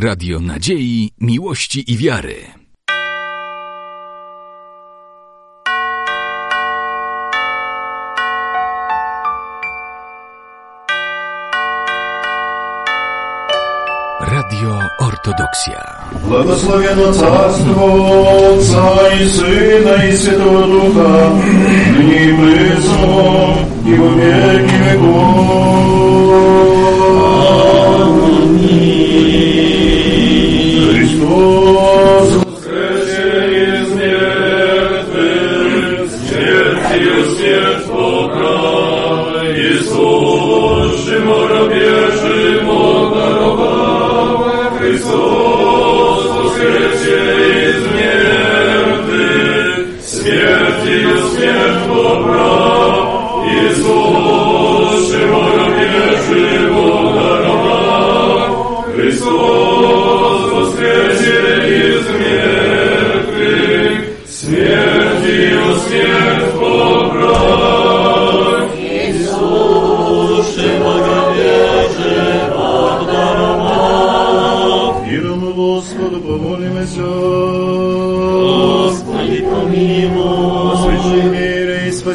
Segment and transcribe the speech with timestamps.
[0.00, 2.34] Radio Nadziei, Miłości i Wiary.
[14.20, 16.10] Radio Ortodoksja.
[16.28, 17.84] Błogosławiono Carstwo
[18.30, 21.30] Ojca i Syna i Świętego Ducha,
[21.96, 23.54] dni przyszło
[23.86, 24.78] i w wieki.
[31.28, 32.28] Христос.
[32.46, 33.26] Воскресе
[33.82, 35.20] из мертвых,
[36.10, 41.47] смертью смерть покрой, Иисус, живоробежимо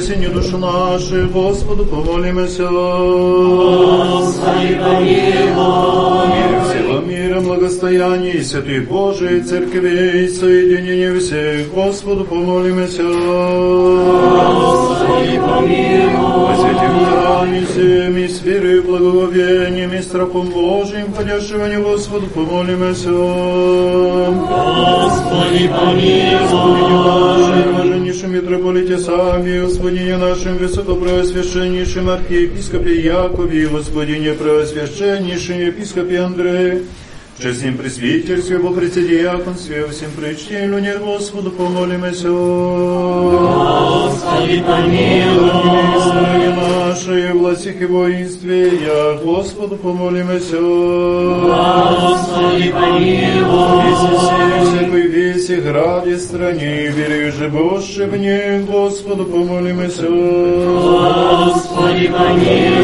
[0.03, 2.67] спасению душу нашу, Господу, помолимося.
[4.19, 6.43] Господи, помилуй.
[7.33, 13.03] Мир всего мира, благостояние и святой Божией Церкви, и соединение всех, Господу, помолимося.
[14.53, 16.47] Господи, помилуй.
[16.47, 23.09] По святым храме всем и с верой, благоговением и страхом Божиим, ходящего не Господу, помолимося.
[25.09, 26.83] Господи, помилуй.
[26.93, 36.81] Нашим блаженнейшим митрополите сами, Господине нашим высокопреосвященнейшим архиепископе Якове, Господине преосвященнейшем епископе Андрея,
[37.37, 42.29] в честном пресвитерстве, во председиаконстве, всем причтению не Господу помолимся.
[43.73, 45.51] Господи, помилуй.
[46.55, 50.57] Нашей, власти и воинстве, я Господу помолимся.
[52.01, 53.83] Господи, помилуй.
[54.03, 56.91] Сей, всякой веси, граде, стране,
[57.31, 60.07] же Боже в ней, Господу помолимся.
[61.43, 62.83] Господи, помилуй.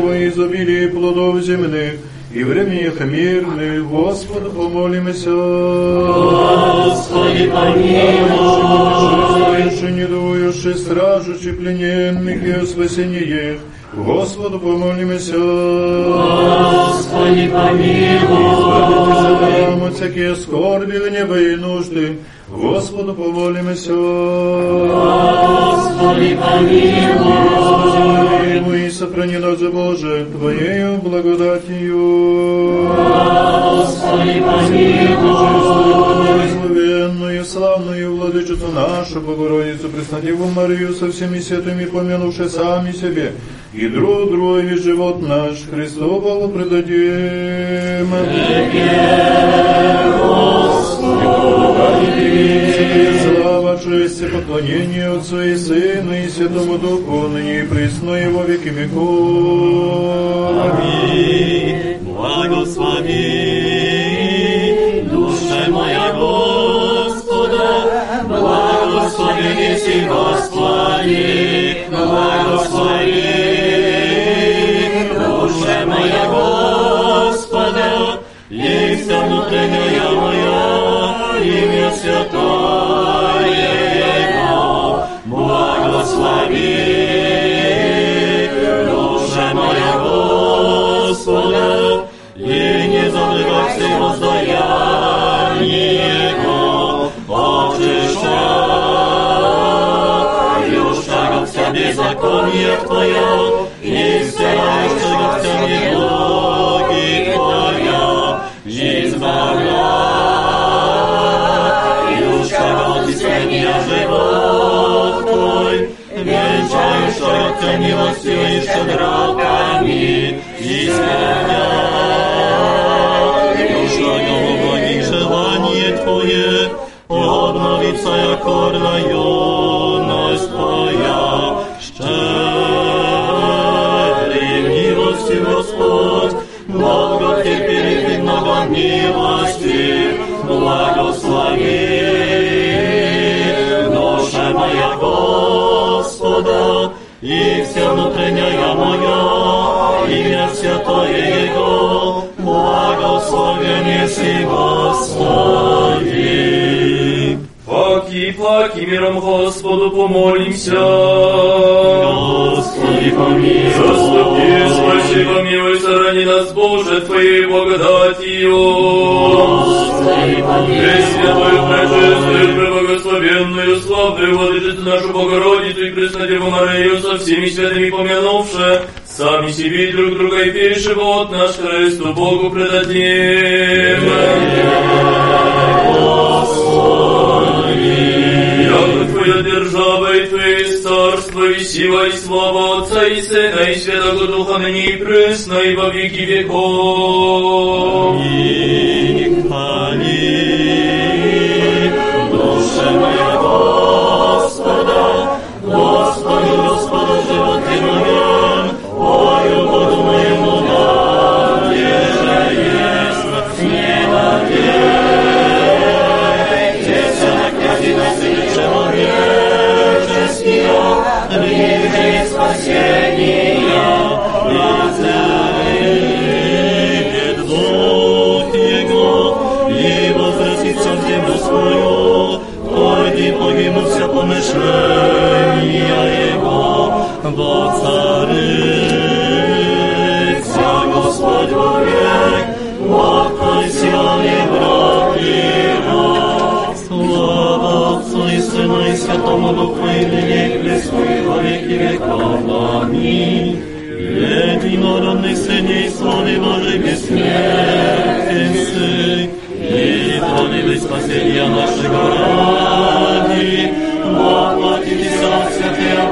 [0.00, 1.94] Во изобилие плодов земных
[2.35, 5.31] и временях мирных, Господу помолимся.
[6.89, 8.91] Господи, помилуй.
[9.33, 13.59] Соверши недующий, стражущий плененных и о спасении их,
[13.93, 15.37] Господу помолимся.
[16.87, 18.61] Господи, помилуй.
[19.21, 22.17] Забираем от всякие скорби, гнева и нужды,
[22.48, 23.92] Господу помолимся.
[25.92, 27.66] Господи, помилуй.
[28.56, 32.88] Ему и сохрани нас, Боже, Твоею благодатью.
[33.76, 35.56] Господи, помилуй.
[36.16, 43.32] Благословенную, славную владычицу нашу, Богородицу, Преснодеву Марию, со всеми святыми, помянувши сами себе,
[43.72, 48.06] и друг другу и живот наш, Христу Богу предадим.
[53.22, 60.06] Слава, честь поклонение Отцу и Сыну и Святому Духу, ныне и присно и веки веков.
[60.66, 61.96] Аминь.
[62.02, 63.46] Благослови
[65.10, 67.68] душа моя Господа,
[68.28, 73.45] благослови си Господи, благослови
[82.16, 83.76] святое
[85.24, 86.76] благослови
[88.88, 92.06] душа моя Господа,
[92.36, 95.90] и не забывай все воздаяние
[96.30, 98.06] Его, очищаю
[101.04, 103.55] шагом вся беззаконие Твоя,
[117.75, 121.91] от милостью и щедротами, исполняю
[123.89, 126.71] шагом благих желание Твое,
[127.09, 129.34] обновится якорна юность
[154.16, 156.06] Еси, Господи.
[157.66, 160.72] Паки, паки, миром Господу помолимся.
[162.54, 163.72] Господи, помилуй.
[163.76, 168.56] Заступи, спаси, помилуй, сохрани нас, Боже, Твоей благодатью.
[169.36, 170.80] Господи, помилуй.
[170.80, 178.82] Пресвятую, пречистую, преблагословенную, славную Владычицу нашу Богородицу и Преснодеву Марию со всеми святыми помянувши,
[179.16, 184.04] сами себе друг друга и весь живот наш Христу Богу предадим.
[188.62, 194.26] Яко Твоя держава и Твое царство и сила и слава Отца и Сына и Святого
[194.26, 198.16] Духа ныне и пресно и во веки веков.
[199.46, 200.55] Хвали
[249.01, 252.83] Святому Духу и ныне и присно и во веки веков.
[252.83, 253.59] Аминь.
[253.97, 263.73] Единородный Сын и славе Божий бессмертен Сын, и тронили спасения нашего ради,
[264.05, 266.11] воплотитесь от Святая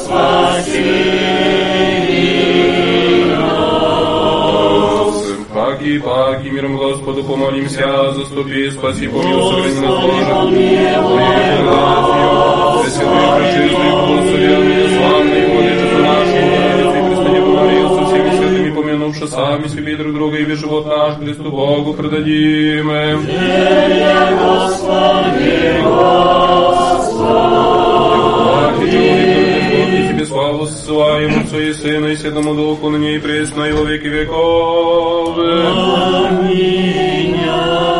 [5.99, 12.91] Паки, паки, миром Господу помолимся, заступи, спаси, помилуй, сохрани нас, Боже.
[13.37, 16.39] Пречистую, благословенную, славную Владычицу нашу,
[16.85, 21.17] Богородицу и Марию со всеми святыми помянувши сами себе друг друга, и весь живот наш
[21.17, 22.87] Христу Богу предадим.
[24.39, 26.70] Господи, Тебе
[30.50, 35.38] славу ссылаем Отцу и Сына и Святому Духу, ныне и пресно, и во веки веков.
[36.28, 36.86] Аминь.
[37.44, 37.99] Аминь.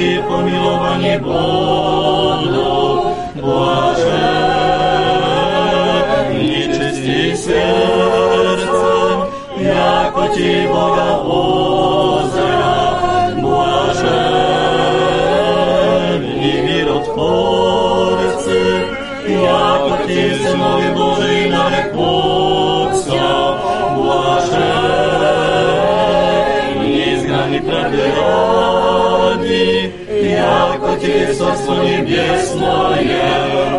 [0.00, 2.48] milosti, pomilovanie Bohu,
[3.36, 4.28] Bože,
[6.32, 9.16] nečistý srdcom,
[9.56, 10.22] jako
[31.10, 33.02] и Царство Небесное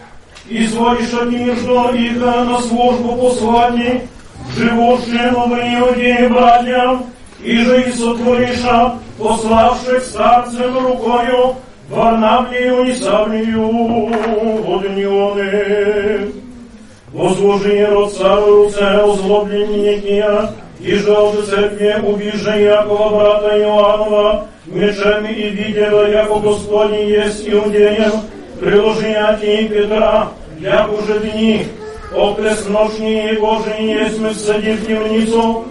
[0.49, 4.03] изволишь от между их на службу послать,
[4.55, 7.05] живущим в Иудее братьям,
[7.43, 11.55] и же и сотвориша, пославших старцем рукою,
[11.89, 13.69] Варнавлию и Савлию,
[14.63, 16.31] воднионы.
[17.13, 19.99] Возложи род руце озлобление
[20.79, 28.11] и жалды церкви убежа Якова брата Иоаннова, мечами и видела, яко Господень есть иудеем,
[28.59, 30.29] приложи от Петра,
[30.59, 31.67] як уже дни,
[32.15, 35.65] окрест ночни Божий есть мы всади в темницу,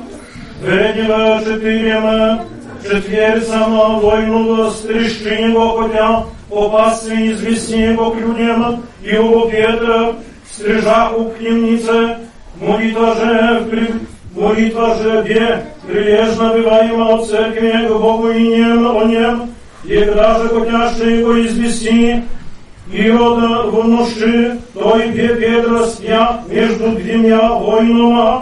[0.60, 2.44] Вредила четырема,
[2.82, 10.14] четверь сама войну стрижки него хотя, опасный извести его к людям, и у Петра,
[10.50, 12.16] стрижа у темнице,
[12.58, 13.70] молитва же в
[14.35, 20.49] молитва же бе, прилежно бываема от церкви к Богу и нем о нем, и даже
[20.49, 22.23] хотящий его извести,
[22.91, 28.41] Ирода в ноши, той бе Петра спя между двумя войнами,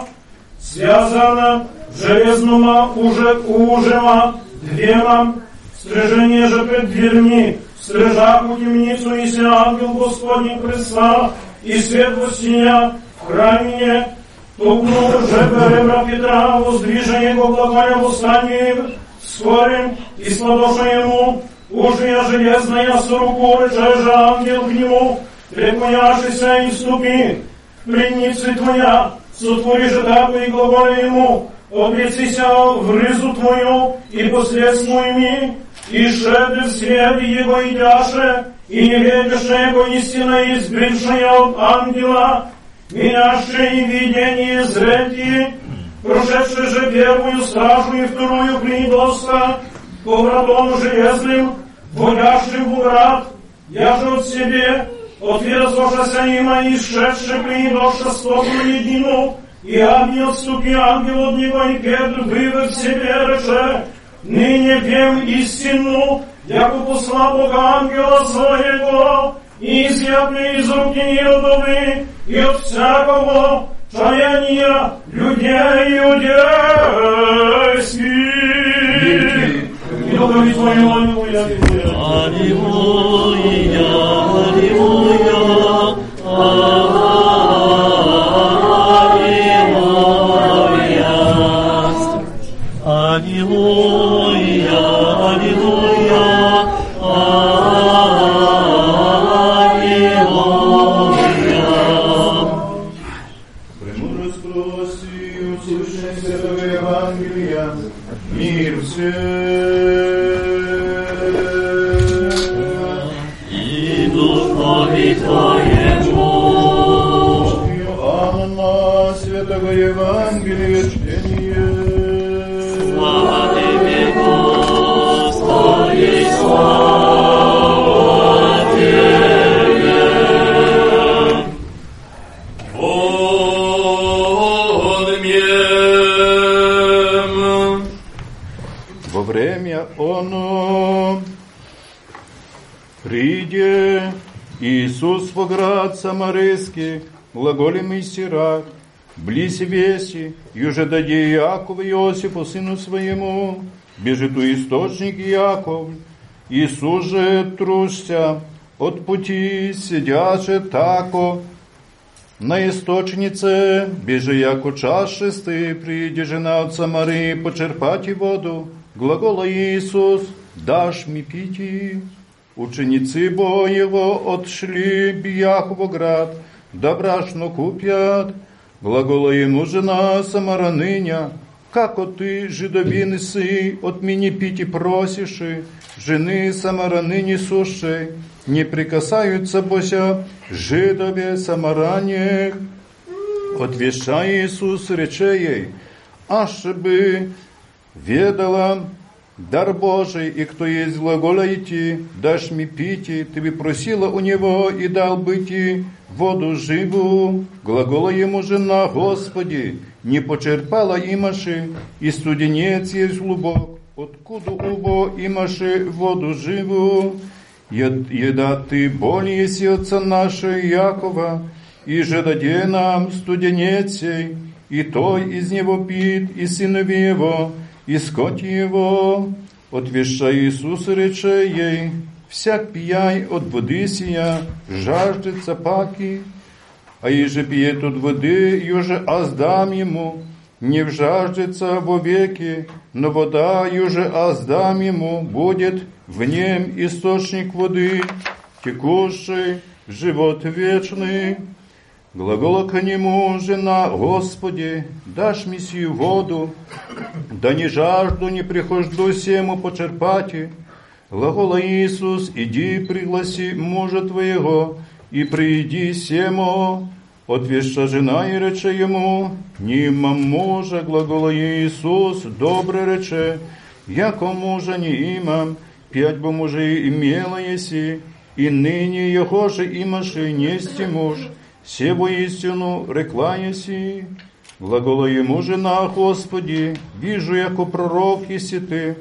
[0.58, 5.34] связана железнома уже ужема, двема,
[5.78, 14.14] стрижение же пред дверьми, стрижа у темницу, и ангел Господень Христа, и светлостия в храме,
[14.57, 21.41] Тукнул же ребра Петра, воздвижа его благая восстанием, скорым и сладоша ему,
[21.71, 25.19] ужия железная с руку, же ангел к нему,
[25.49, 27.41] преклоняшися и ступи,
[27.85, 35.57] пленницы твоя, сотвори же таку и глаголя ему, обрецися в рызу твою и последствиями,
[35.89, 42.51] и шеды в свет его идяше, и не ведеше его истина избившая от ангела,
[42.91, 45.53] менявшие видение зрение,
[46.03, 49.59] прошедший же первую стражу и вторую предоска,
[50.03, 51.55] по вратом железным,
[51.93, 53.27] вводящим в град,
[53.69, 54.89] я же от себе,
[55.21, 62.21] отверзошася има и шедший предоша сторону едину, и ангел ступи ангел от него, и Петр
[62.23, 63.85] вывод себе рече,
[64.23, 72.59] ныне пем истину, яко посла Бога ангела своего, и изъятный из руки Иродовы, и от
[72.61, 76.43] всякого чаяния людей иудейских.
[80.11, 82.23] И добрый твою, аллилуйя, аллилуйя.
[82.25, 83.79] Аллилуйя,
[84.53, 85.43] аллилуйя,
[86.25, 87.06] аллилуйя,
[144.98, 148.64] Иисус в град Самарийский, глаголемый сирак,
[149.16, 153.62] близ веси, юже даде Иаков Иосифу, сыну своему,
[153.98, 155.90] бежит у источник Иаков,
[156.48, 158.40] Иисус же трусся
[158.80, 161.42] от пути, сидячи тако,
[162.40, 170.22] на істочнице, біже яко час шестий, прийде жена от Самари, почерпати воду, глагола Иисус,
[170.56, 171.96] дашь ми пити.
[172.57, 176.35] Ученицы бо его отшли бияк в град,
[176.71, 178.35] да брашно купят.
[178.81, 181.31] Глагола ему жена самараныня,
[181.71, 185.41] како ты, жидовины сы, от меня пить и просишь,
[185.97, 188.11] жены самараныни суши,
[188.45, 192.55] не прикасаются бося жидове самаранех.
[193.59, 195.67] Отвещай Иисус рече ей,
[196.27, 197.31] аж бы
[197.95, 198.83] ведала
[199.37, 204.69] дар Божий, и кто есть глагола идти, дашь мне пить, ты бы просила у него
[204.69, 207.45] и дал бы ти воду живу.
[207.63, 211.69] Глагола ему жена, Господи, не почерпала имаши,
[211.99, 217.15] и студенец есть глубок, откуда убо имаши воду живу.
[217.71, 221.41] Ед- Еда ты более есть отца нашего Якова,
[221.87, 224.37] и же даде нам студенецей,
[224.69, 227.51] и той из него пит, и сынови его,
[227.87, 229.33] и скот его.
[229.71, 231.91] Отвеща Иисус рече ей,
[232.29, 236.21] всяк пияй от воды сия, жаждется паки,
[237.01, 240.23] а еже пьет от воды, юже аздам ему,
[240.59, 248.03] не вжаждется вовеки, но вода юже аздам ему, будет в нем источник воды,
[248.63, 251.37] текущий в живот вечный.
[252.14, 256.54] Глагола к нему жена, Господи, дашь мне сию воду,
[257.30, 260.50] да не жажду, не прихожду сему почерпати.
[261.10, 264.78] Глагола Иисус, иди пригласи мужа твоего,
[265.10, 266.88] и приди сему.
[267.26, 273.38] Отвеща жена и рече ему, нима мужа, глагола Иисус, добре рече,
[273.86, 275.58] яко мужа не имам,
[275.90, 278.00] пять бы мужей имела еси,
[278.36, 281.18] и ныне его же имаши нести муж,
[281.67, 284.05] се истину рекла еси.
[284.59, 288.95] Глагола ему жена, Господи, вижу, яко пророк еси ты,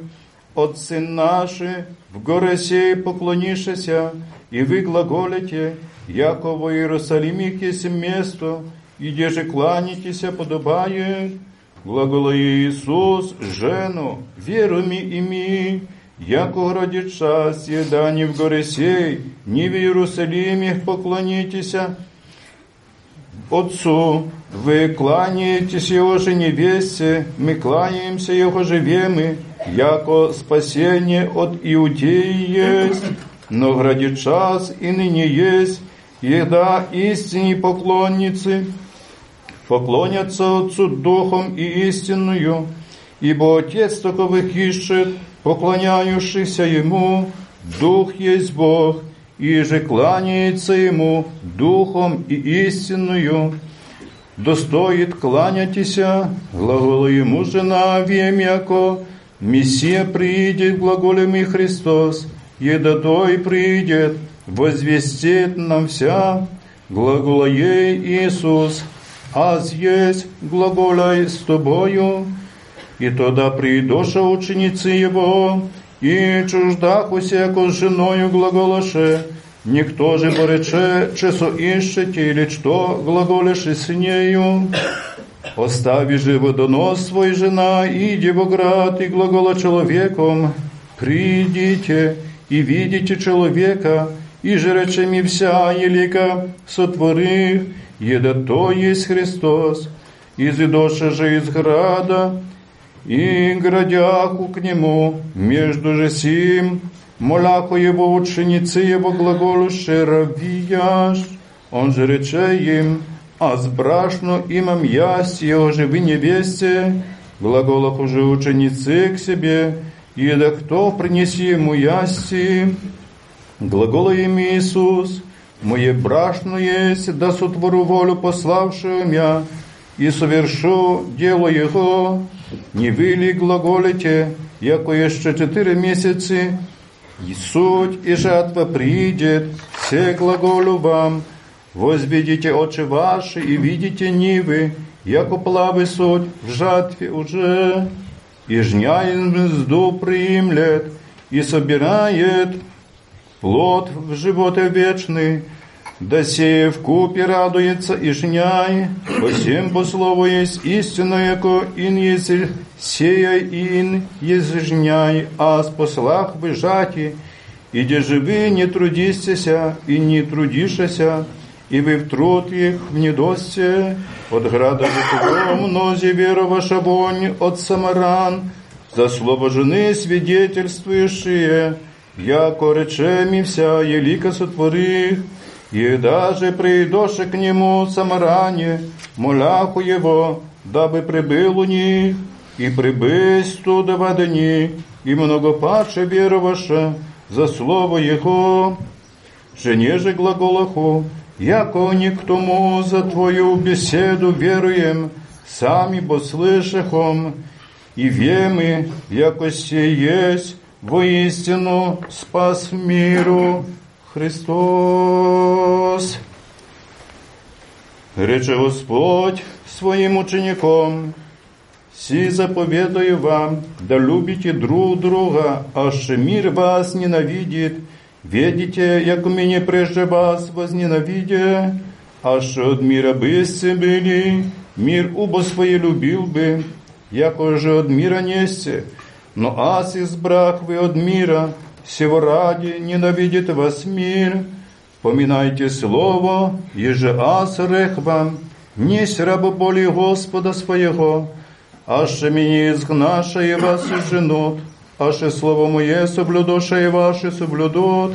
[0.57, 4.13] отцы наши, в горе сей поклонишься,
[4.51, 5.77] и вы глаголите,
[6.09, 8.63] яко во Иерусалиме есть место,
[8.99, 11.33] и где же кланяйтеся подобает.
[11.85, 15.83] Глагола Иисус, жену, веру ми ими,
[16.19, 21.97] яко ради час, еда не в горе сей, не в Иерусалиме поклонитеся,
[23.51, 32.51] Отцу, вы кланяетесь Его же невесте, мы кланяемся Его же вемы, яко спасение от Иудеи
[32.51, 33.05] есть,
[33.51, 35.81] но гради час и ныне есть,
[36.21, 38.67] еда истине поклонницы,
[39.69, 42.69] поклонятся Отцу Духом и истинную,
[43.21, 45.09] ибо Отец таковых ищет,
[45.43, 47.31] поклоняющихся Ему,
[47.81, 49.03] Дух есть Бог,
[49.38, 53.60] и же кланяется Ему Духом и истинную.
[54.38, 59.00] Достоит кланяйтеся, глагола Ему жена вемяко,
[59.40, 62.28] Мессия придет, глаголем и Христос,
[62.60, 66.48] едодой придет, возвестит нам вся,
[66.90, 68.84] глагола ей Иисус,
[69.34, 72.26] аз есть глаголяй с тобою,
[72.98, 75.64] и тогда придоша ученицы его,
[76.02, 79.26] и чуждах усяко с женою глаголаше,
[79.66, 84.70] никто же порече, чесо ищете, или что глаголеше с нею.
[85.56, 90.54] Остави же водонос свой жена, иди в град, и глагола человеком,
[91.00, 92.18] придите
[92.50, 94.10] и видите человека,
[94.44, 97.64] и же рече ми вся елика сотворив,
[98.00, 99.90] еда то есть Христос,
[100.38, 102.42] изидоша же из града,
[103.08, 106.82] и градяху к нему, между же сим,
[107.20, 111.20] моляху его ученицы его глаголуше равияш,
[111.72, 113.04] он же рече им,
[113.40, 117.02] а сбрашно имам ясть его же вы невесте,
[117.40, 119.78] глаголах уже ученицы к себе,
[120.16, 122.76] и да кто принеси ему ясти,
[123.62, 125.24] глагола им Иисус,
[125.62, 129.44] мое брашно есть, да сотвору волю пославшего меня,
[129.98, 132.24] и совершу дело его,
[132.75, 136.59] не вы ли глаголите, яко еще четыре месяцы,
[137.27, 139.49] и суть и жатва придет,
[139.81, 141.23] все глаголю вам,
[141.75, 147.89] возведите очи ваши и видите нивы, яко плавы суть в жатве уже.
[148.49, 150.93] и жня из мзду приимлет,
[151.31, 152.57] и собирает
[153.41, 155.45] плод в животе вечный,
[156.01, 158.89] да сея в купе радуется и жняй,
[159.21, 162.31] по всем по слову есть истина, яко ин есть
[162.79, 167.15] сея ин есть жняй, а с послах выжати,
[167.73, 171.25] и де живы не трудистеся, и не трудишеся,
[171.71, 173.97] и вы в труд их в недосте,
[174.31, 178.51] от града житого мнози вера ваша вонь от самаран,
[178.95, 181.79] за слово жены свидетельствующие,
[182.19, 185.21] яко речем вся елика сотворих,
[185.73, 188.81] и даже придоше к нему самаране,
[189.17, 192.17] моляху его, дабы прибыл у них,
[192.59, 194.71] и прибысь туда в дни,
[195.05, 196.95] и многопаче вероваше
[197.31, 198.77] за слово его,
[199.57, 201.05] жене же глаголаху,
[201.39, 205.11] яко не к тому за твою беседу веруем,
[205.49, 207.35] сами бо слышахом,
[207.97, 213.65] и вемы, яко се есть воистину спас миру
[214.17, 215.39] Христос.
[218.17, 221.15] Рече Господь своим учеником,
[221.95, 227.81] Си заповедаю вам, да любите друг друга, аж мир вас ненавидит.
[228.25, 231.75] Ведите, як меня прежде вас возненавидя,
[232.23, 234.45] аж от мира бысцы были,
[234.77, 236.63] мир убо свои любил бы,
[237.11, 238.85] яко же от мира несте,
[239.35, 241.53] но аз избрах вы от мира,
[241.88, 244.44] сего ради ненавидит вас мир.
[245.02, 248.40] Поминайте слово, еже аз рех вам,
[248.76, 251.28] несть рабо боли Господа своего,
[251.86, 254.58] аше мені изгнашає вас і женот,
[254.98, 258.12] аше слово моє соблюдошає ваші соблюдот,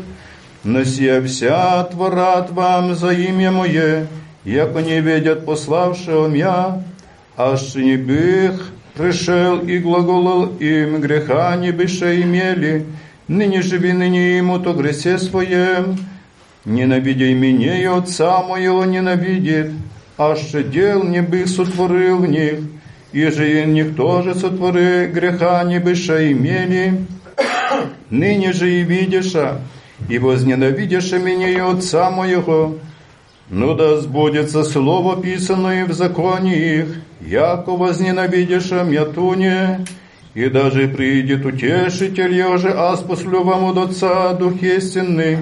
[0.65, 4.07] носія вся творат вам за ім'я моє,
[4.45, 6.83] як они видят пославшего мя,
[7.37, 12.85] аж не бых пришел и глаголал им, греха не быше имели,
[13.28, 15.98] ныне живи ныне ему то гресе своем,
[16.66, 19.72] ненавидя меня и отца моего ненавидит,
[20.18, 20.40] аж
[20.72, 22.60] дел не бы сотворил в них,
[23.12, 27.06] и же никто же сотвори греха не быша имели,
[28.10, 29.62] ныне же и видиша,
[30.10, 32.78] и возненавидиша меня и отца моего,
[33.50, 36.88] ну да сбудется слово, писанное в законе их,
[37.22, 39.86] яко возненавидиша мятуне,
[40.35, 45.39] и даже придет утешитель, еже аз послю вам от Отца Дух истинный,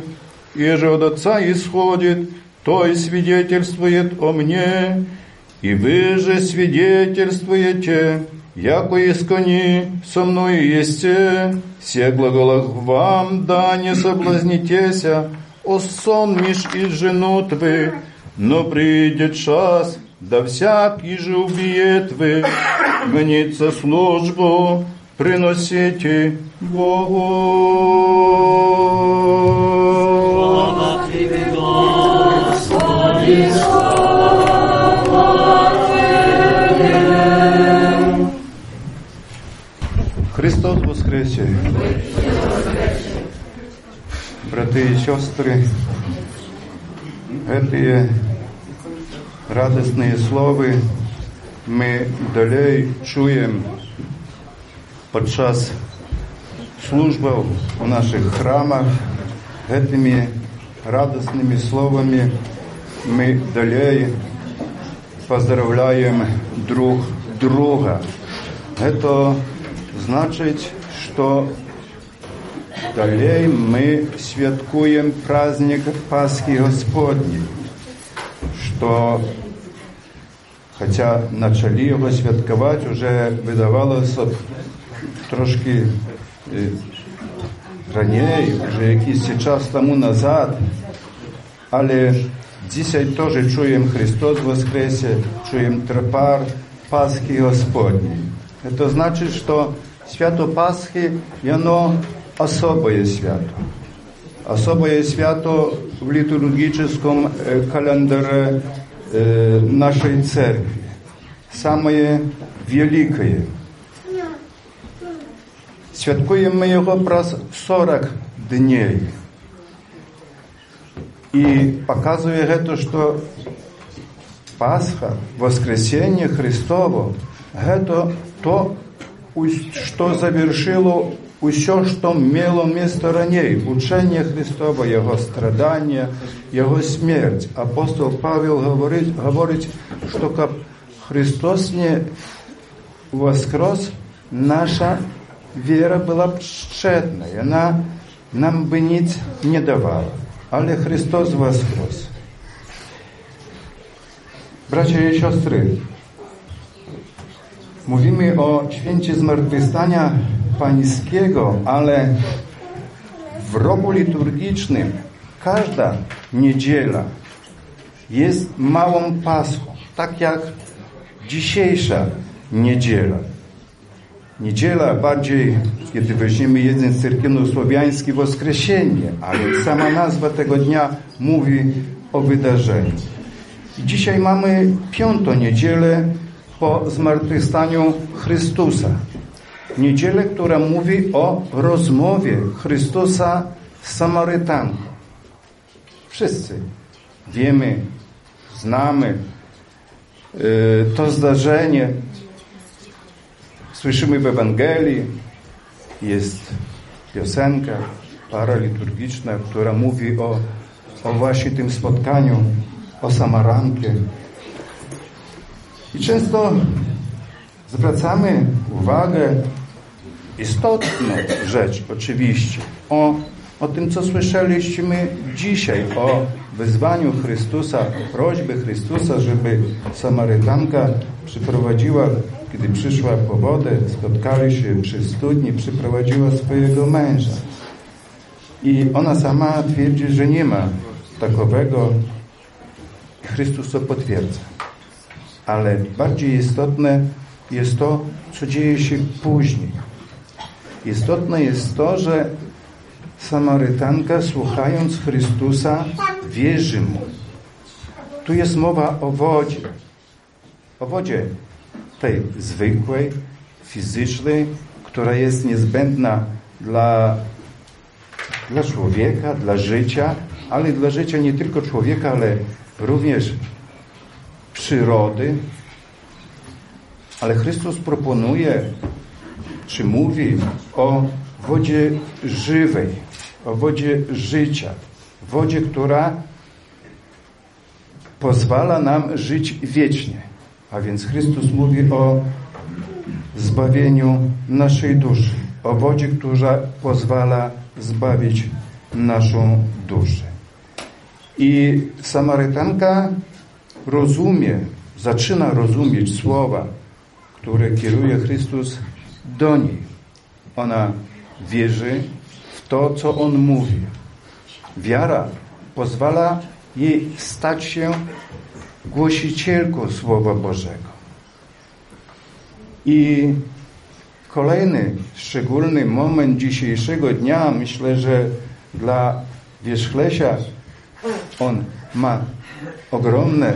[0.55, 2.29] и же от Отца исходит,
[2.64, 5.05] то и свидетельствует о мне,
[5.62, 15.31] и вы же свидетельствуете, яко искони со мною есте, все глаголах вам, да не соблазнитеся,
[15.62, 17.92] о сон меж и женут вы,
[18.37, 22.44] но придет час, да всякий же убиет вы,
[23.08, 24.84] гонится службу,
[25.16, 27.30] приносите Богу.
[30.32, 33.52] Слава Тебе, Господи,
[40.32, 41.48] Христос воскресе!
[44.52, 45.64] Брати і сестри,
[47.48, 48.08] эти
[49.48, 50.64] радостные слова
[51.67, 53.61] ми далей чуємо
[55.13, 55.71] під час
[56.89, 57.31] служби
[57.81, 58.85] у наших храмах.
[59.67, 60.29] Этими
[60.85, 62.31] радостными словами
[63.05, 64.11] мы далее
[65.27, 66.25] поздравляем
[66.67, 67.01] друг
[67.39, 68.01] друга.
[68.79, 69.35] Это
[70.05, 70.61] значит,
[71.03, 71.51] что
[72.95, 77.41] далее мы святкуем праздник Пасхи Господней,
[78.63, 79.21] что
[80.80, 84.26] хотя начали його святкувати, вже видавалося
[85.30, 85.86] трошки
[86.56, 86.68] е,
[87.94, 90.58] раніше, вже якийсь час тому назад,
[91.70, 92.14] але
[92.72, 95.16] dzisiaj теж чуємо Христос воскресе,
[95.50, 96.40] чуємо трепар
[96.88, 98.18] Пасхи Господней.
[98.64, 99.74] Это значит, что
[100.08, 101.10] свято Пасхи,
[101.54, 101.94] оно
[102.38, 103.50] особое свято.
[104.46, 108.62] Особое свято в литургическом э, календаре
[109.11, 110.83] э, нашей церкви.
[111.51, 112.21] Самое
[112.67, 113.45] великое.
[115.93, 118.11] Святкуем мы его про 40
[118.49, 119.09] дней.
[121.31, 123.21] И показывает это, что
[124.57, 127.13] Пасха, воскресение Христово,
[127.53, 128.77] это то,
[129.85, 131.13] что завершило
[131.48, 136.11] все, что имело место ранее, учение Христова, Его страдания,
[136.53, 137.48] Его смерть.
[137.55, 139.66] Апостол Павел говорит, говорит
[140.11, 140.50] что как
[141.09, 142.05] Христос не
[143.12, 143.90] воскрес,
[144.31, 144.98] nasza
[145.57, 147.74] wiara była szczedna i ona
[148.33, 150.05] nam by nic nie dawała.
[150.50, 152.07] Ale Chrystus woskres.
[154.70, 155.76] Bracia i siostry,
[157.87, 160.12] mówimy o święcie zmartwychwstania
[160.58, 162.14] pańskiego, ale
[163.50, 164.92] w roku liturgicznym
[165.44, 165.94] każda
[166.32, 167.04] niedziela
[168.10, 170.40] jest małą Paschą, tak jak
[171.28, 172.06] dzisiejsza
[172.52, 173.16] niedziela.
[174.40, 175.58] Niedziela bardziej,
[175.92, 180.88] kiedy weźmiemy jeden cerkiewno-słowiański, Woskresenie, ale sama nazwa tego dnia
[181.20, 181.72] mówi
[182.12, 182.92] o wydarzeniu.
[183.78, 186.04] I dzisiaj mamy piątą niedzielę
[186.60, 188.88] po zmartwychwstaniu Chrystusa.
[189.80, 193.42] Niedzielę, która mówi o rozmowie Chrystusa
[193.82, 194.76] z Samarytanką.
[196.08, 196.60] Wszyscy
[197.28, 197.76] wiemy,
[198.58, 199.18] znamy
[200.34, 201.88] y, to zdarzenie.
[203.72, 205.02] Słyszymy w Ewangelii,
[206.02, 206.54] jest
[207.14, 207.72] piosenka
[208.30, 210.38] paraliturgiczna, która mówi o,
[211.04, 212.36] o właśnie tym spotkaniu,
[213.02, 213.94] o Samarankie.
[215.94, 216.52] I często
[217.68, 218.46] zwracamy
[218.80, 219.34] uwagę,
[220.40, 221.14] istotną
[221.46, 223.14] rzecz oczywiście, o,
[223.61, 226.26] o tym, co słyszeliśmy dzisiaj, o
[226.57, 229.59] wezwaniu Chrystusa, o prośbie Chrystusa, żeby
[229.94, 230.88] Samarytanka
[231.26, 232.09] przyprowadziła,
[232.53, 237.31] kiedy przyszła po wodę, spotkali się przy studni, przyprowadziła swojego męża.
[238.62, 240.68] I ona sama twierdzi, że nie ma
[241.20, 241.92] takowego.
[243.24, 244.40] Chrystus to potwierdza.
[245.46, 247.00] Ale bardziej istotne
[247.50, 248.00] jest to,
[248.33, 249.89] co dzieje się później.
[250.84, 252.30] Istotne jest to, że
[253.18, 255.84] Samarytanka, słuchając Chrystusa,
[256.30, 257.00] wierzy Mu.
[258.24, 259.60] Tu jest mowa o wodzie.
[260.80, 261.26] O wodzie
[262.00, 263.10] tej zwykłej,
[263.64, 264.46] fizycznej,
[264.84, 266.24] która jest niezbędna
[266.60, 267.16] dla,
[268.50, 270.14] dla człowieka, dla życia,
[270.50, 272.36] ale dla życia nie tylko człowieka, ale
[272.78, 273.32] również
[274.52, 275.34] przyrody.
[277.20, 278.62] Ale Chrystus proponuje,
[279.70, 280.37] czy mówi
[280.76, 281.02] o
[281.48, 281.90] wodzie
[282.24, 282.88] żywej,
[283.44, 284.70] o wodzie życia,
[285.30, 286.12] wodzie, która
[288.20, 290.20] pozwala nam żyć wiecznie.
[290.70, 292.20] A więc Chrystus mówi o
[293.37, 298.44] zbawieniu naszej duszy, o wodzie, która pozwala zbawić
[298.94, 300.24] naszą duszę.
[301.38, 303.09] I Samarytanka
[303.87, 304.59] rozumie,
[304.98, 306.66] zaczyna rozumieć słowa,
[307.35, 308.78] które kieruje Chrystus
[309.24, 309.78] do niej.
[310.56, 310.92] Ona
[311.48, 312.02] wierzy
[312.54, 313.80] w to, co On mówi.
[314.76, 315.28] Wiara
[315.74, 316.40] pozwala
[316.76, 317.90] jej stać się
[318.85, 320.90] głosicielką Słowa Bożego.
[322.87, 323.28] I
[324.28, 328.24] kolejny szczególny moment dzisiejszego dnia, myślę, że
[328.74, 329.20] dla
[329.62, 330.37] Wierzchlesia
[331.38, 332.20] on ma
[332.90, 333.52] ogromne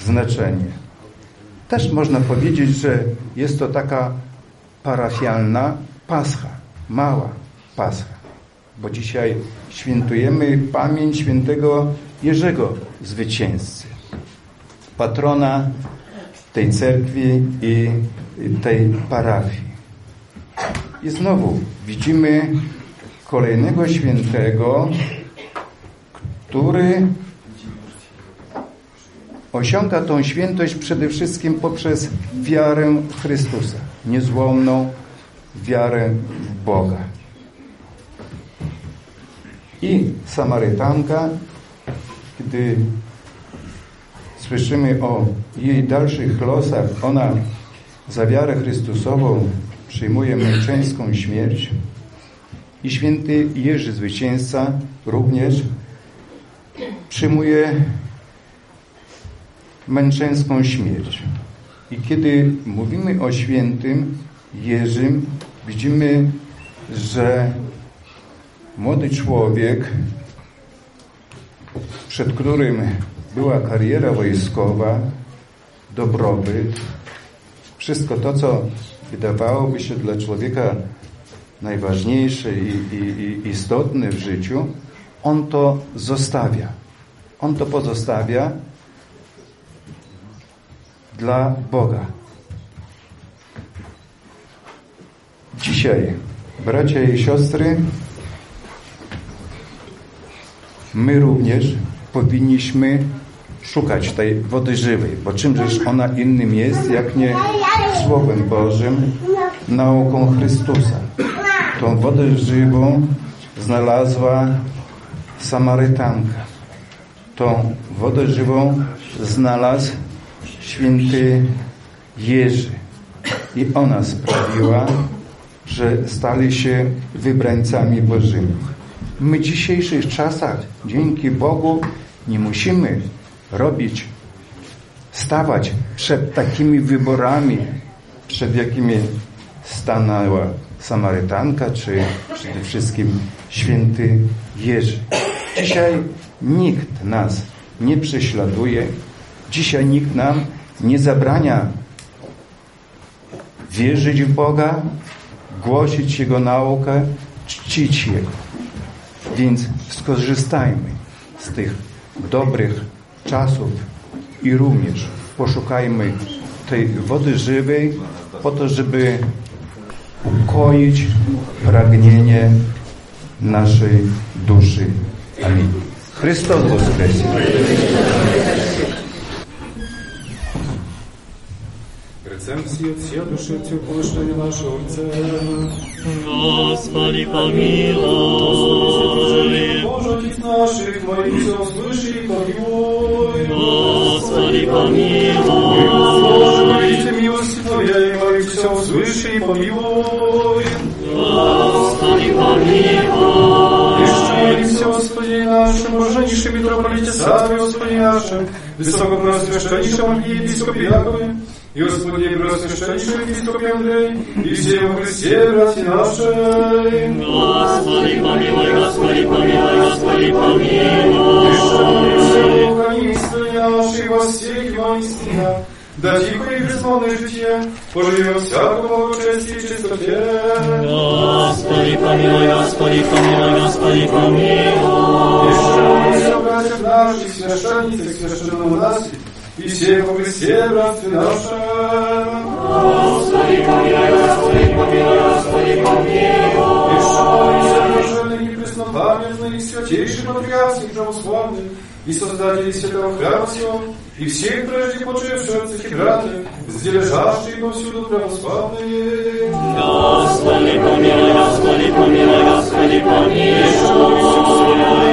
[0.00, 0.64] znaczenie.
[1.68, 3.04] Też można powiedzieć, że
[3.36, 4.12] jest to taka
[4.82, 6.48] parafialna Pascha,
[6.88, 7.28] mała
[7.76, 8.14] Pascha,
[8.78, 9.36] bo dzisiaj
[9.70, 11.86] świętujemy pamięć świętego
[12.22, 13.86] Jerzego Zwycięzcy,
[14.96, 15.70] patrona
[16.52, 17.90] tej cerkwi i
[18.62, 19.70] tej parafii.
[21.02, 22.48] I znowu widzimy
[23.26, 24.88] kolejnego świętego,
[26.48, 27.06] który
[29.52, 32.10] osiąga tą świętość przede wszystkim poprzez
[32.42, 34.92] wiarę Chrystusa, niezłomną
[35.54, 36.10] wiarę
[36.40, 36.98] w Boga.
[39.82, 41.28] I Samarytanka,
[42.40, 42.76] gdy
[44.38, 47.32] słyszymy o jej dalszych losach, ona
[48.08, 49.48] za wiarę Chrystusową
[49.88, 51.70] przyjmuje męczeńską śmierć
[52.84, 54.72] i święty Jerzy Zwycięzca
[55.06, 55.62] również
[57.08, 57.84] przyjmuje
[59.88, 61.22] męczeńską śmierć.
[61.90, 64.18] I kiedy mówimy o świętym
[64.54, 65.26] Jerzym,
[65.66, 66.30] widzimy,
[66.94, 67.52] że
[68.78, 69.88] młody człowiek,
[72.08, 72.80] przed którym
[73.34, 74.98] była kariera wojskowa,
[75.96, 76.80] dobrobyt,
[77.78, 78.62] wszystko to, co
[79.10, 80.74] wydawałoby się dla człowieka
[81.62, 84.66] najważniejsze i, i, i istotne w życiu,
[85.22, 86.68] on to zostawia.
[87.40, 88.52] On to pozostawia
[91.20, 92.00] dla Boga.
[95.60, 96.14] Dzisiaj,
[96.64, 97.76] bracia i siostry,
[100.94, 101.64] my również
[102.12, 103.04] powinniśmy
[103.62, 107.34] szukać tej wody żywej, bo czymżeż ona innym jest, jak nie
[108.06, 109.12] Słowem Bożym,
[109.68, 111.00] nauką Chrystusa.
[111.80, 113.06] Tą wodę żywą
[113.60, 114.46] znalazła
[115.38, 116.40] Samarytanka.
[117.36, 118.84] Tą wodę żywą
[119.20, 119.92] znalazł
[120.60, 121.42] święty
[122.18, 122.70] Jerzy.
[123.56, 124.86] I ona sprawiła,
[125.66, 128.54] że stali się wybrańcami Bożymi.
[129.20, 130.56] My w dzisiejszych czasach,
[130.86, 131.80] dzięki Bogu,
[132.28, 133.00] nie musimy
[133.52, 134.04] robić,
[135.12, 137.58] stawać przed takimi wyborami,
[138.28, 138.94] przed jakimi
[139.64, 140.46] stanęła
[140.78, 142.04] Samarytanka, czy
[142.34, 144.18] przede wszystkim święty
[144.56, 144.98] Jerzy.
[145.62, 145.92] Dzisiaj
[146.42, 147.42] nikt nas
[147.80, 148.86] nie prześladuje,
[149.50, 150.44] dzisiaj nikt nam
[150.80, 151.66] nie zabrania
[153.70, 154.82] wierzyć w Boga,
[155.64, 157.02] głosić Jego naukę,
[157.46, 158.30] czcić Jego.
[159.36, 160.90] Więc skorzystajmy
[161.38, 161.74] z tych
[162.30, 162.80] dobrych
[163.24, 163.70] czasów
[164.42, 166.12] i również poszukajmy
[166.70, 167.92] tej wody żywej
[168.42, 169.18] po to, żeby
[170.24, 171.06] ukoić
[171.64, 172.50] pragnienie
[173.40, 173.98] naszej
[174.46, 174.86] duszy.
[175.44, 175.72] Amin.
[176.14, 177.24] Chrystus Woskresie.
[182.49, 185.01] Recenzji od Sia duszy Cię pomieszczenie nasze Ojcze.
[186.25, 188.03] Господи, помилуй.
[189.83, 193.45] Боже, Отец наших, молимся, услыши и помилуй.
[193.47, 195.89] Господи, помилуй.
[196.21, 200.65] Боже, молимся, милости Твоей, молимся, услыши и помилуй.
[201.13, 204.01] Господи, помилуй.
[204.01, 208.47] Еще молимся, Господи нашим, блаженнейшим митрополите Саве, Господи нашим,
[208.79, 211.35] высокопросвященнейшем архиепископе Якове,
[211.72, 217.14] и Господи, преосвященнейшем епископе Андрей, и все во Христе, братья наши.
[217.16, 221.52] Господи, помилуй, Господи, помилуй, Господи, помилуй.
[222.26, 225.56] Все хранители наши во всех его истинах,
[225.98, 227.62] да тихо и безмолвное житие,
[227.94, 230.18] поживем всякому благочестии и чистоте.
[230.82, 235.52] Господи, помилуй, Господи, помилуй, Господи, помилуй.
[236.18, 239.08] Все братьев наших, священницах, священному нас,
[239.58, 241.59] и все во Христе, братья наши.
[243.03, 246.95] Господи, помилуй, Господи, помилуй, Господи, помилуй.
[246.95, 247.21] Еще
[247.61, 251.63] все блаженных и преснопамятных, и святейших патриархов православных,
[252.05, 253.81] и создателей святого храма сего,
[254.17, 259.51] и всех прежде почивших отцах и братьев, сдележавшие повсюду православные.
[259.51, 264.25] Господи, помилуй, Господи, помилуй, Господи, помилуй.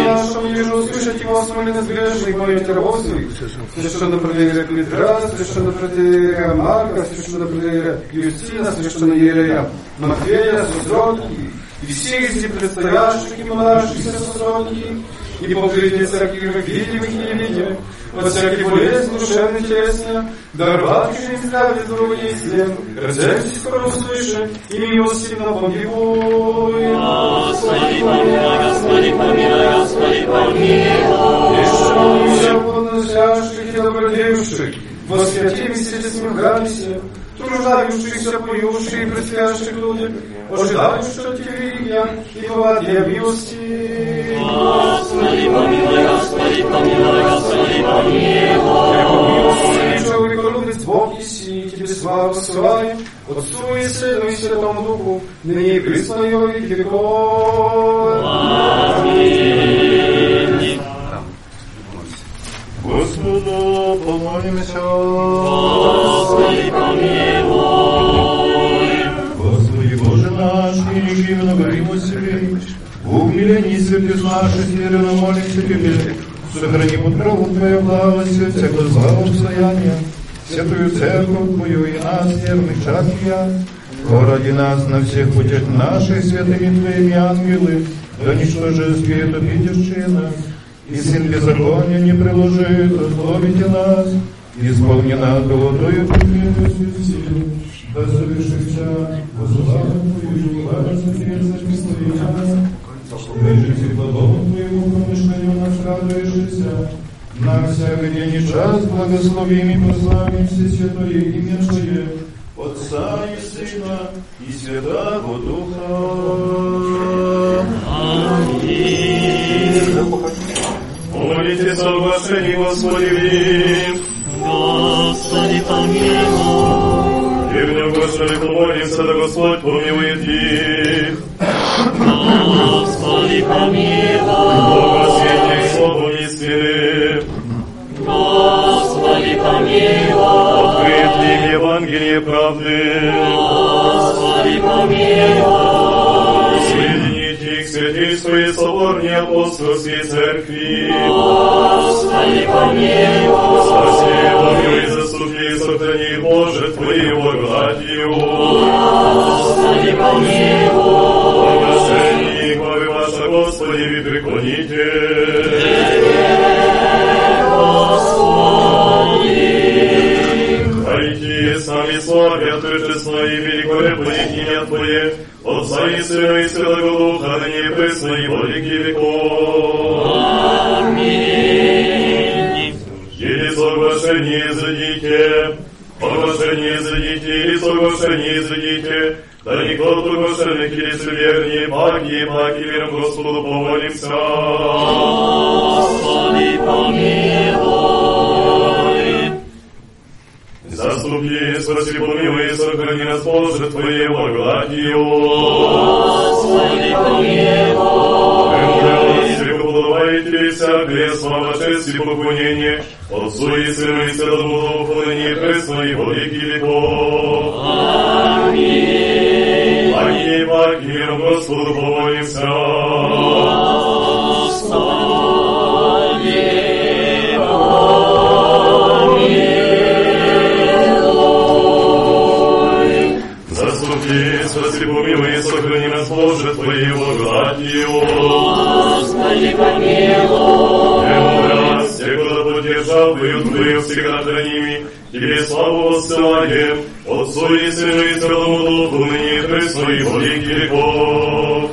[0.05, 3.29] Нашему вижу услышать его осмолено грешных, моих рабов своих,
[3.75, 9.69] священно проверя Петра, священно проверя Марка, священно проверя Юстина, священно Ерея
[9.99, 11.51] Матфея, сосродки,
[11.84, 15.04] и всех здесь предстоящих и монашеских сосродки,
[15.42, 17.78] и покрытие всяких видимых и невидимых,
[18.18, 20.24] от всякой болезни душевной телесной,
[20.54, 22.72] даровавших им здравие, здоровье и след,
[23.02, 26.96] рождайтесь скоро услышим, и милостивно помилуй.
[27.52, 31.58] Господи, помилуй, Господи, помилуй, Господи, помилуй.
[31.62, 34.76] Еще подносящих и добродевших,
[35.09, 37.01] восхвятим естественным границе,
[37.39, 40.11] труждающихся, поющих и предспящих людях,
[40.51, 44.39] ожидающих тебя и поводья милости.
[44.39, 49.03] Господи, помилуй, Господи, помилуй, Господи, помилуй.
[49.33, 55.81] Милости, человеколюбец Бог еси, тебе славу посылаем, Отцу и Сыну и Святому Духу, ныне и
[55.81, 58.23] присно и во веки веков.
[59.03, 59.56] Господу
[66.23, 68.13] Господи, помилуй.
[69.37, 72.59] Господи Боже наш, и многовимо себе,
[73.05, 75.95] в умилении святых наших верно молимся Тебе,
[76.55, 79.97] сохрани под праву Твою благость, всякое зло обстояние,
[80.49, 83.49] святую церковь Твою и нас, верных чатья,
[84.09, 87.87] Поради нас на всех путях наших святыми Твоими ангелы,
[88.25, 90.35] да ничтоже свет обидевшие нас,
[90.89, 94.09] и сын беззакония не приложит, условите нас,
[94.57, 97.49] исполнена голодою предметностью сил,
[97.95, 102.69] да совершится во славу Твою, власть сердца Христоя.
[103.37, 106.91] Выжите плодом Твоему помышлению нас радуешься,
[107.39, 112.07] на всякий день и час благословим и прославим все святое имя Твое,
[112.57, 113.99] Отца и Сына
[114.41, 115.87] и Святого Духа.
[121.13, 123.96] Помолите соглашение Господи, Господи,
[125.68, 127.18] помилуй.
[127.54, 131.20] и в нем Господи помолимся, да Господь помилует их.
[132.00, 134.58] Господи, помилуй.
[134.70, 137.24] Бога святей словом истины,
[138.00, 140.14] Господи, помилуй.
[140.14, 143.14] от Открыть им Евангелие правды.
[143.36, 145.88] Господи, помилуй.
[146.72, 150.94] Соедините их святействуя соборней апостольской церкви.
[151.08, 153.62] Господи, помилуй.
[153.68, 154.97] Спаси, помилуй,
[155.38, 158.14] заступи, сохрани, Боже, Твоего благодатью.
[159.28, 161.18] Господи, помилуй.
[161.60, 164.86] Благослови их, ваша, Господи, и преклоните.
[170.86, 175.14] Хайте сами славят торжество и великолепное имя Твое,
[175.46, 179.97] Отца и Сына и Святого Духа, ныне пресно и во веки веков.
[183.68, 185.58] соглашение за дитя,
[186.00, 193.44] соглашение за детей, соглашение за дитя, да никто соглашенных или суверни, маги, маги, вером Господу
[193.44, 194.08] помолимся.
[195.76, 197.88] Господи, помилуй.
[200.70, 205.06] Заступи, спаси, помилуй, сохрани нас, Боже, твоего благодатью.
[206.30, 208.47] Господи, помилуй.
[211.18, 216.14] Слава, честь и поклонение, Отцу и Сыну и Святому Духу, ныне и пресно и во
[216.14, 217.56] веки веков.
[218.46, 219.94] Аминь.
[219.94, 222.48] Паки, паки, Господу помолимся.
[233.50, 238.87] Заступи, спаси, помилуй, сохрани нас, Боже, Твоей благодатью.
[239.37, 241.07] Господи, помилуй.
[241.07, 248.15] Раз, те, кто поддержал Твою Твою всегда храними, Тебе славу воссылаем, Отцу и Сыну и
[248.15, 251.71] Святому Духу, ныне и пресно и во веки веков.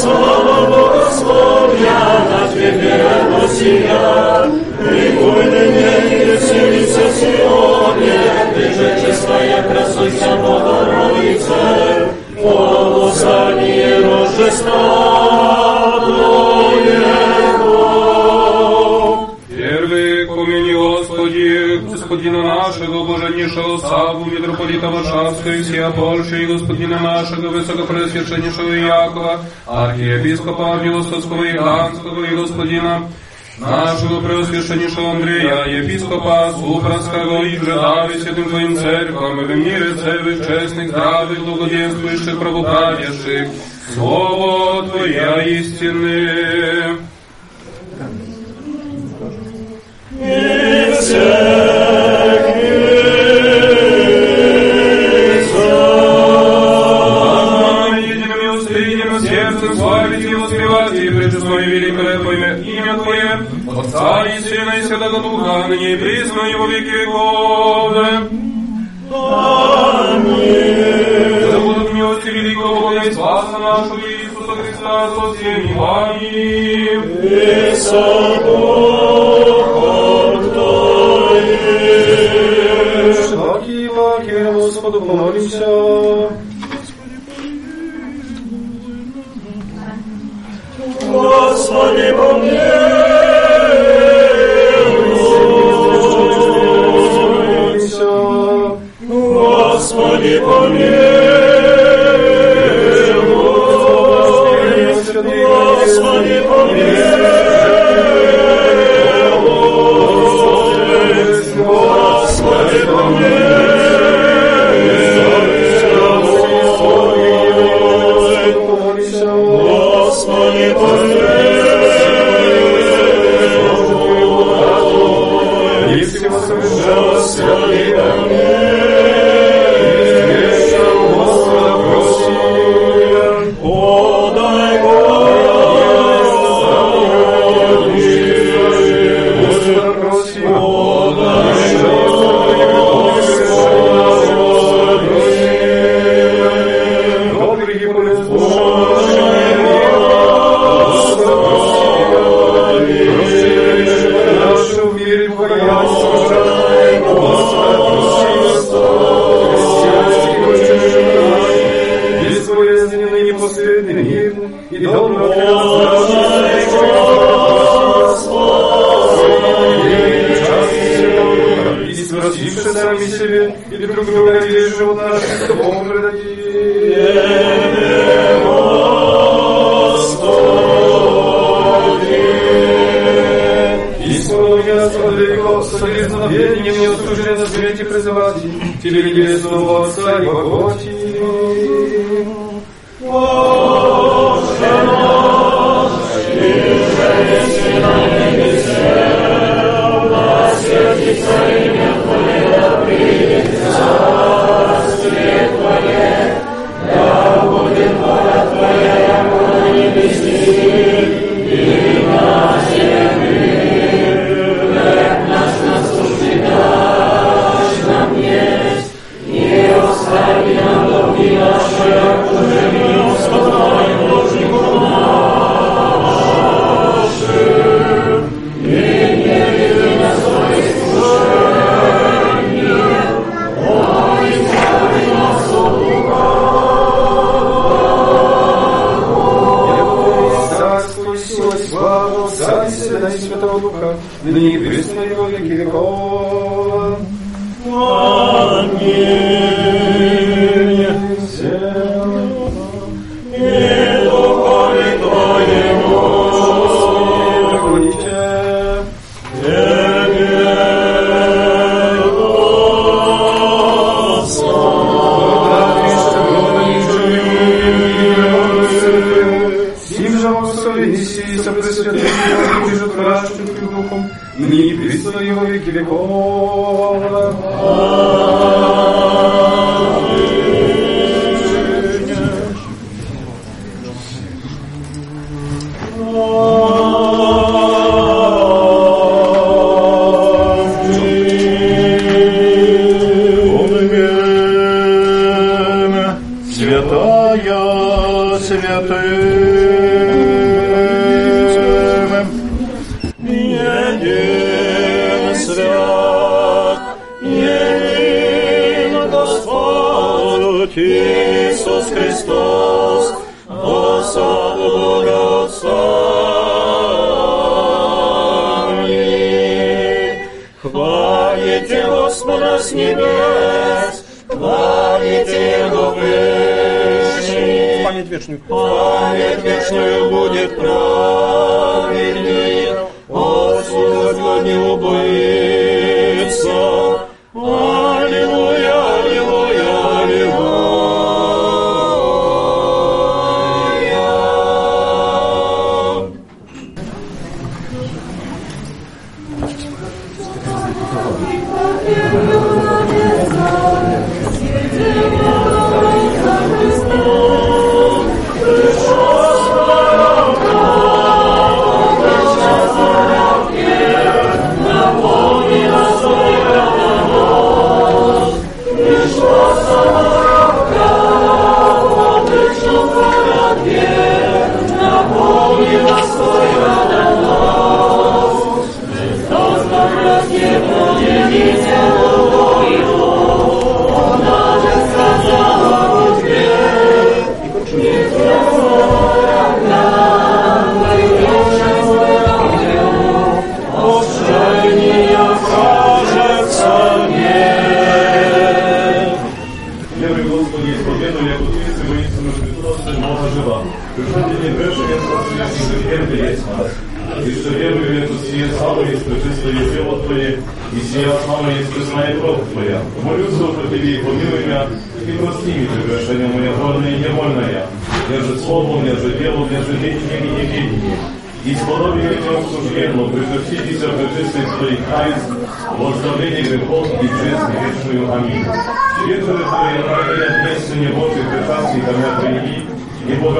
[0.00, 2.94] Sława błogosławiana Ciebie,
[3.30, 4.46] Rosja,
[4.78, 8.20] Пригодны мне и веселиться Сионе,
[8.54, 11.60] Ты же чистая красуйся, Богородице,
[12.42, 15.79] Полусание рождества.
[22.30, 30.80] господина нашего, блаженнейшего Саву, митрополита Варшавского и всея Польши, и господина нашего, высокопресвященнейшего Якова, архиепископа
[30.82, 33.08] Милостовского и Ганского, и господина
[33.58, 40.90] нашего преосвященнейшего Андрея, епископа Супранского и предали святым Твоим церквам, и в мире церкви честных,
[40.90, 43.48] здравых, благоденствующих, правоправящих,
[43.94, 46.59] Слово Твоя истины.
[77.80, 78.29] soul.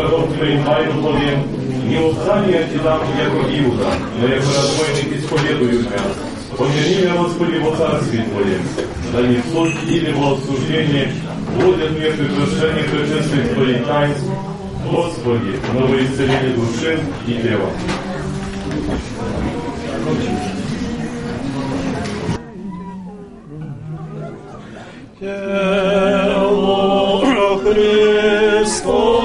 [0.03, 1.41] родовственной тайну Твоем,
[1.89, 3.91] не устали от тебя, яко Иуда,
[4.21, 6.03] но яко разбойник исповедую меня.
[6.57, 8.63] Помяни меня, Господи, во царстве Твоем,
[9.13, 11.13] да не в суд или во осуждение
[11.55, 14.15] вводят мне прегрешение предшествий Твоих тайн,
[14.91, 17.71] Господи, но во исцеление души и тела.
[25.21, 26.71] Тело
[27.63, 29.20] Христос.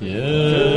[0.00, 0.67] Yeah.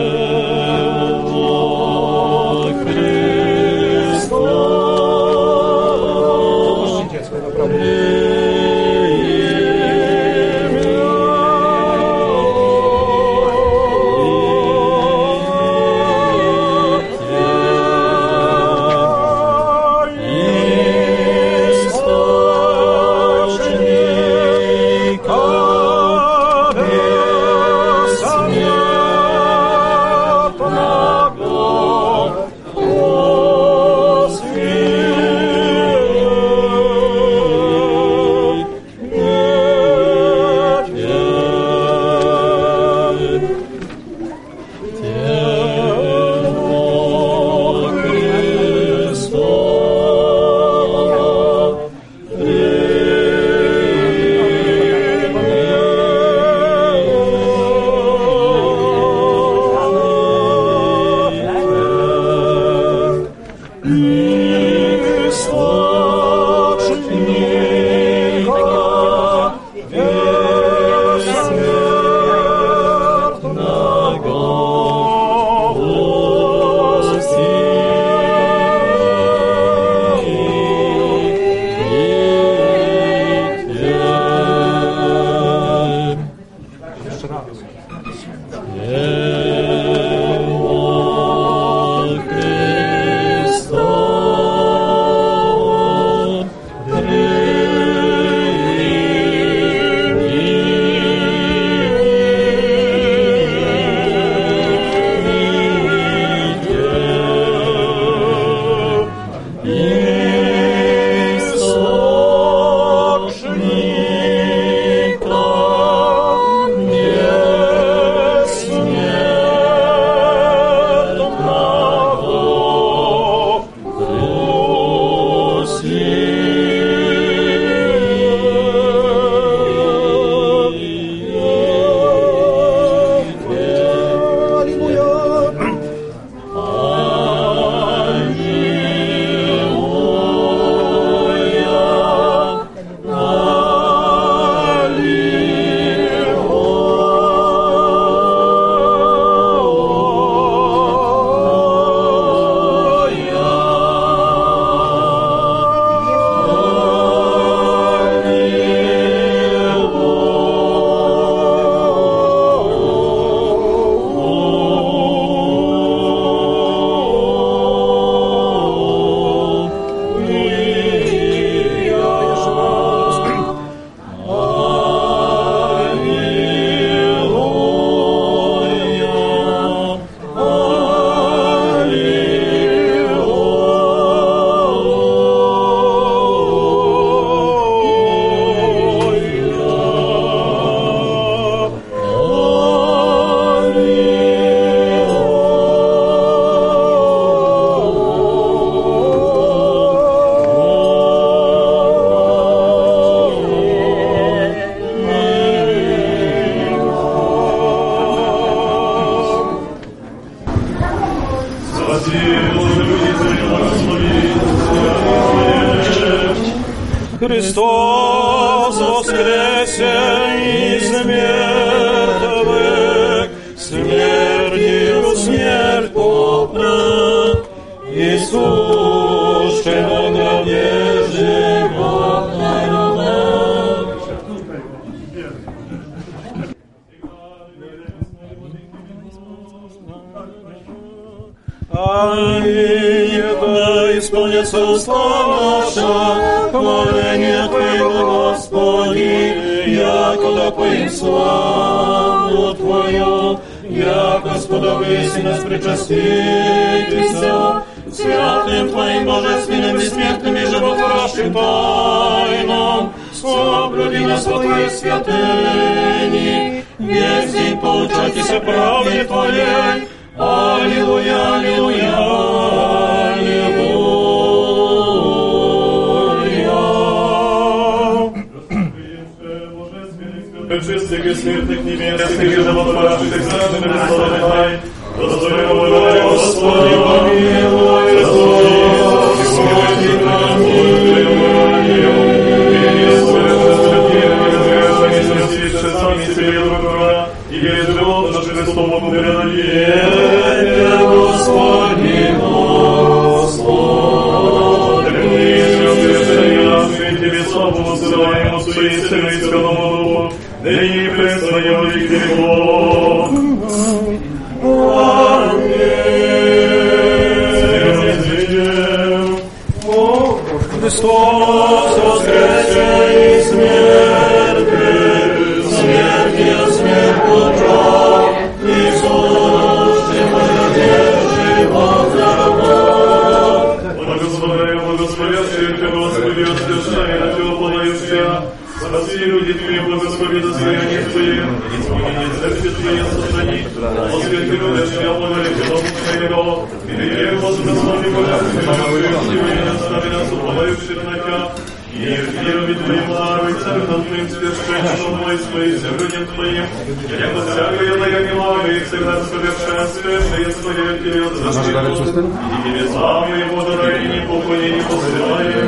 [307.91, 310.13] славим Отцу и Сыну и Святому Духу,
[310.43, 313.11] ныне и пресно и во веки веков.
[314.43, 315.61] Аминь.
[320.61, 324.67] Христос воскресе и смерти,
[325.49, 328.13] смерти, смерть утра,
[328.45, 332.11] Иисус, ты моя держи, Господи,
[333.97, 335.17] Господи, Господи,
[335.71, 337.10] Господи, Господи,
[338.71, 341.27] Спаси люди Твои, благослови достояние Твое,
[341.59, 343.39] исполнение церкви Твоей сохрани.
[343.97, 350.09] Освети любящая, благоволите Дому Твоего, и Тебе, возблагослови Божественную, и остави нас,
[350.85, 351.31] на Тебя.
[351.73, 351.85] И
[352.23, 356.45] веруй Твоим лавой, царством Твоим священником войской, землянем Твоим,
[356.97, 364.07] яко всякое наявила, и всегда совершенствуешь, и Твое вперед защиту, и небеса моего дорогие, не
[364.07, 365.47] покой, не посылаем,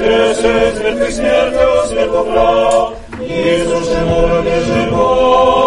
[0.00, 2.24] veces, ver tus nervios, ver tu
[3.22, 5.59] y sus temores de voz.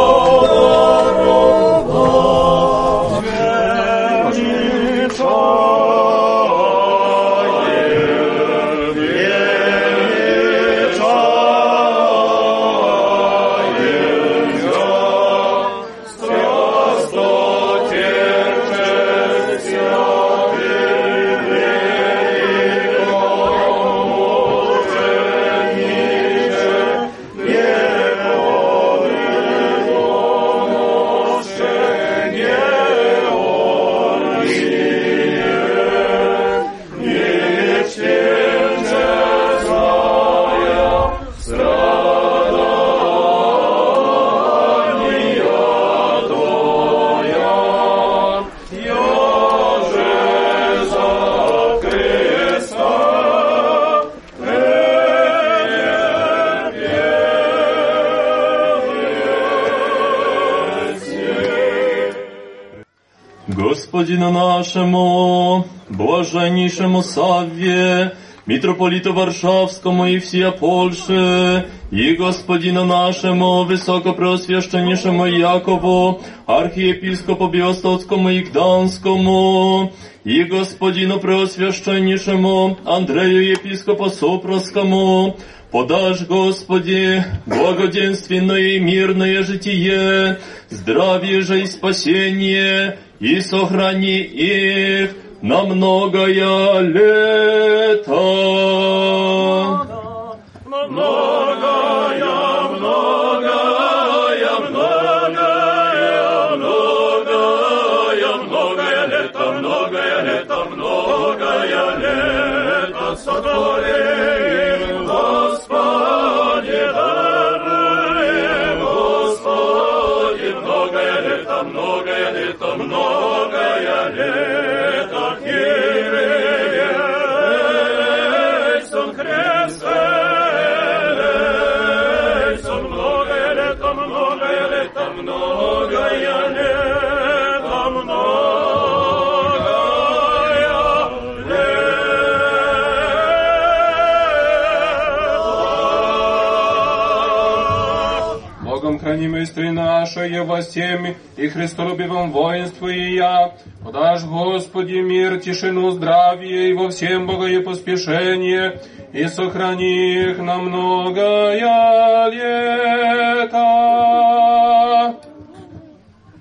[63.52, 68.14] Господину нашему, блаженнейшему Савве,
[68.44, 79.93] митрополиту Варшавскому и всея Польши, и господину нашему, высокопреосвященнейшему Якову, архиепископу Биостоцкому и Гданскому,
[80.24, 85.39] и господину преосвященнейшему Андрею епископу Сопроскому,
[85.70, 96.81] подашь, Господи, благоденственное и мирное житие, здравие же и спасение, и сохрани их на многое
[96.81, 98.11] лето.
[100.65, 101.52] Многое,
[149.44, 153.53] Истории нашей во всеми и Христолюбивом воинстве я.
[153.84, 162.30] Подашь, Господи, мир, тишину, здравие и во всем богое поспешение, и сохрани их на многое
[162.30, 163.57] лето.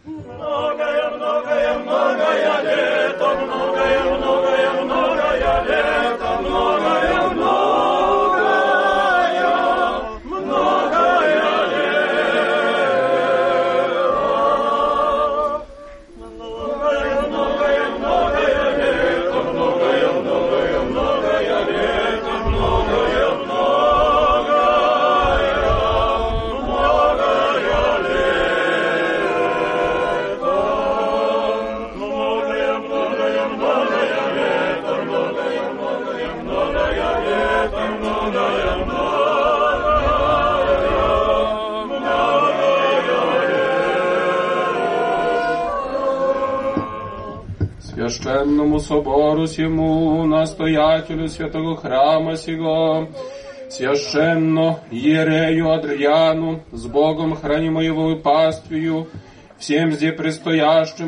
[0.05, 2.62] Многое, многое, многое
[48.33, 53.09] Священному собору сему, настоятелю святого храма сего,
[53.69, 59.09] священно Ерею Адриану, с Богом хранимого паствию,
[59.59, 60.15] всем здесь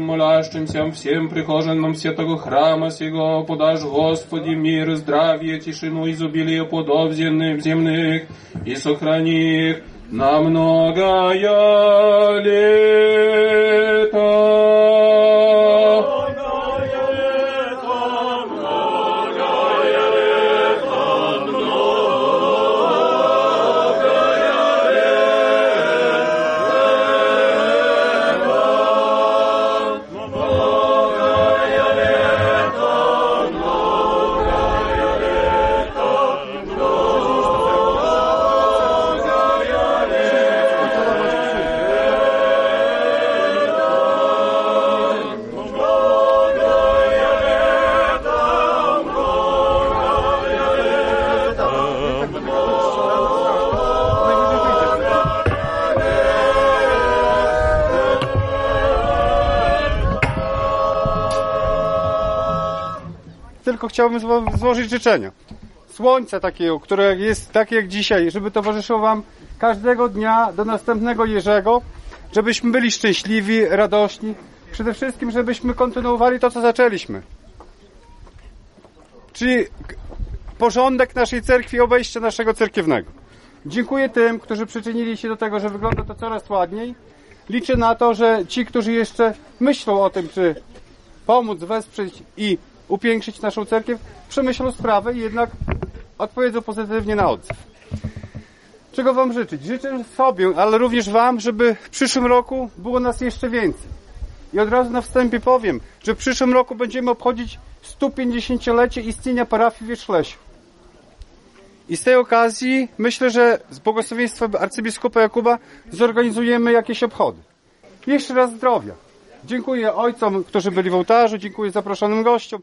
[0.04, 6.64] молящимся, всем прихожанам святого храма сего, подашь Господи мир, здравие, тишину, изобилие
[7.14, 8.24] земных, земных,
[8.66, 11.32] и сохрани их на многое
[12.42, 13.44] лето.
[63.94, 65.32] Chciałbym zło- złożyć życzenia.
[65.88, 69.22] Słońca takiego, które jest takie jak dzisiaj, żeby towarzyszyło Wam
[69.58, 71.82] każdego dnia do następnego Jerzego,
[72.32, 74.34] żebyśmy byli szczęśliwi, radośni.
[74.72, 77.22] Przede wszystkim, żebyśmy kontynuowali to, co zaczęliśmy.
[79.32, 79.64] Czyli
[80.58, 83.10] porządek naszej cerkwi, obejście naszego cerkiewnego.
[83.66, 86.94] Dziękuję tym, którzy przyczynili się do tego, że wygląda to coraz ładniej.
[87.48, 90.54] Liczę na to, że ci, którzy jeszcze myślą o tym, czy
[91.26, 92.58] pomóc, wesprzeć i
[92.94, 95.50] upiększyć naszą cerkiew, przemyślą sprawę i jednak
[96.18, 97.56] odpowiedzą pozytywnie na odzew.
[98.92, 99.62] Czego Wam życzyć?
[99.64, 103.88] Życzę sobie, ale również Wam, żeby w przyszłym roku było nas jeszcze więcej.
[104.52, 107.58] I od razu na wstępie powiem, że w przyszłym roku będziemy obchodzić
[108.00, 110.38] 150-lecie istnienia parafii w Wierzchlesiu.
[111.88, 115.58] I z tej okazji myślę, że z błogosławieństwa arcybiskupa Jakuba
[115.92, 117.38] zorganizujemy jakieś obchody.
[118.06, 118.94] Jeszcze raz zdrowia.
[119.44, 122.62] Dziękuję ojcom, którzy byli w ołtarzu, dziękuję zaproszonym gościom.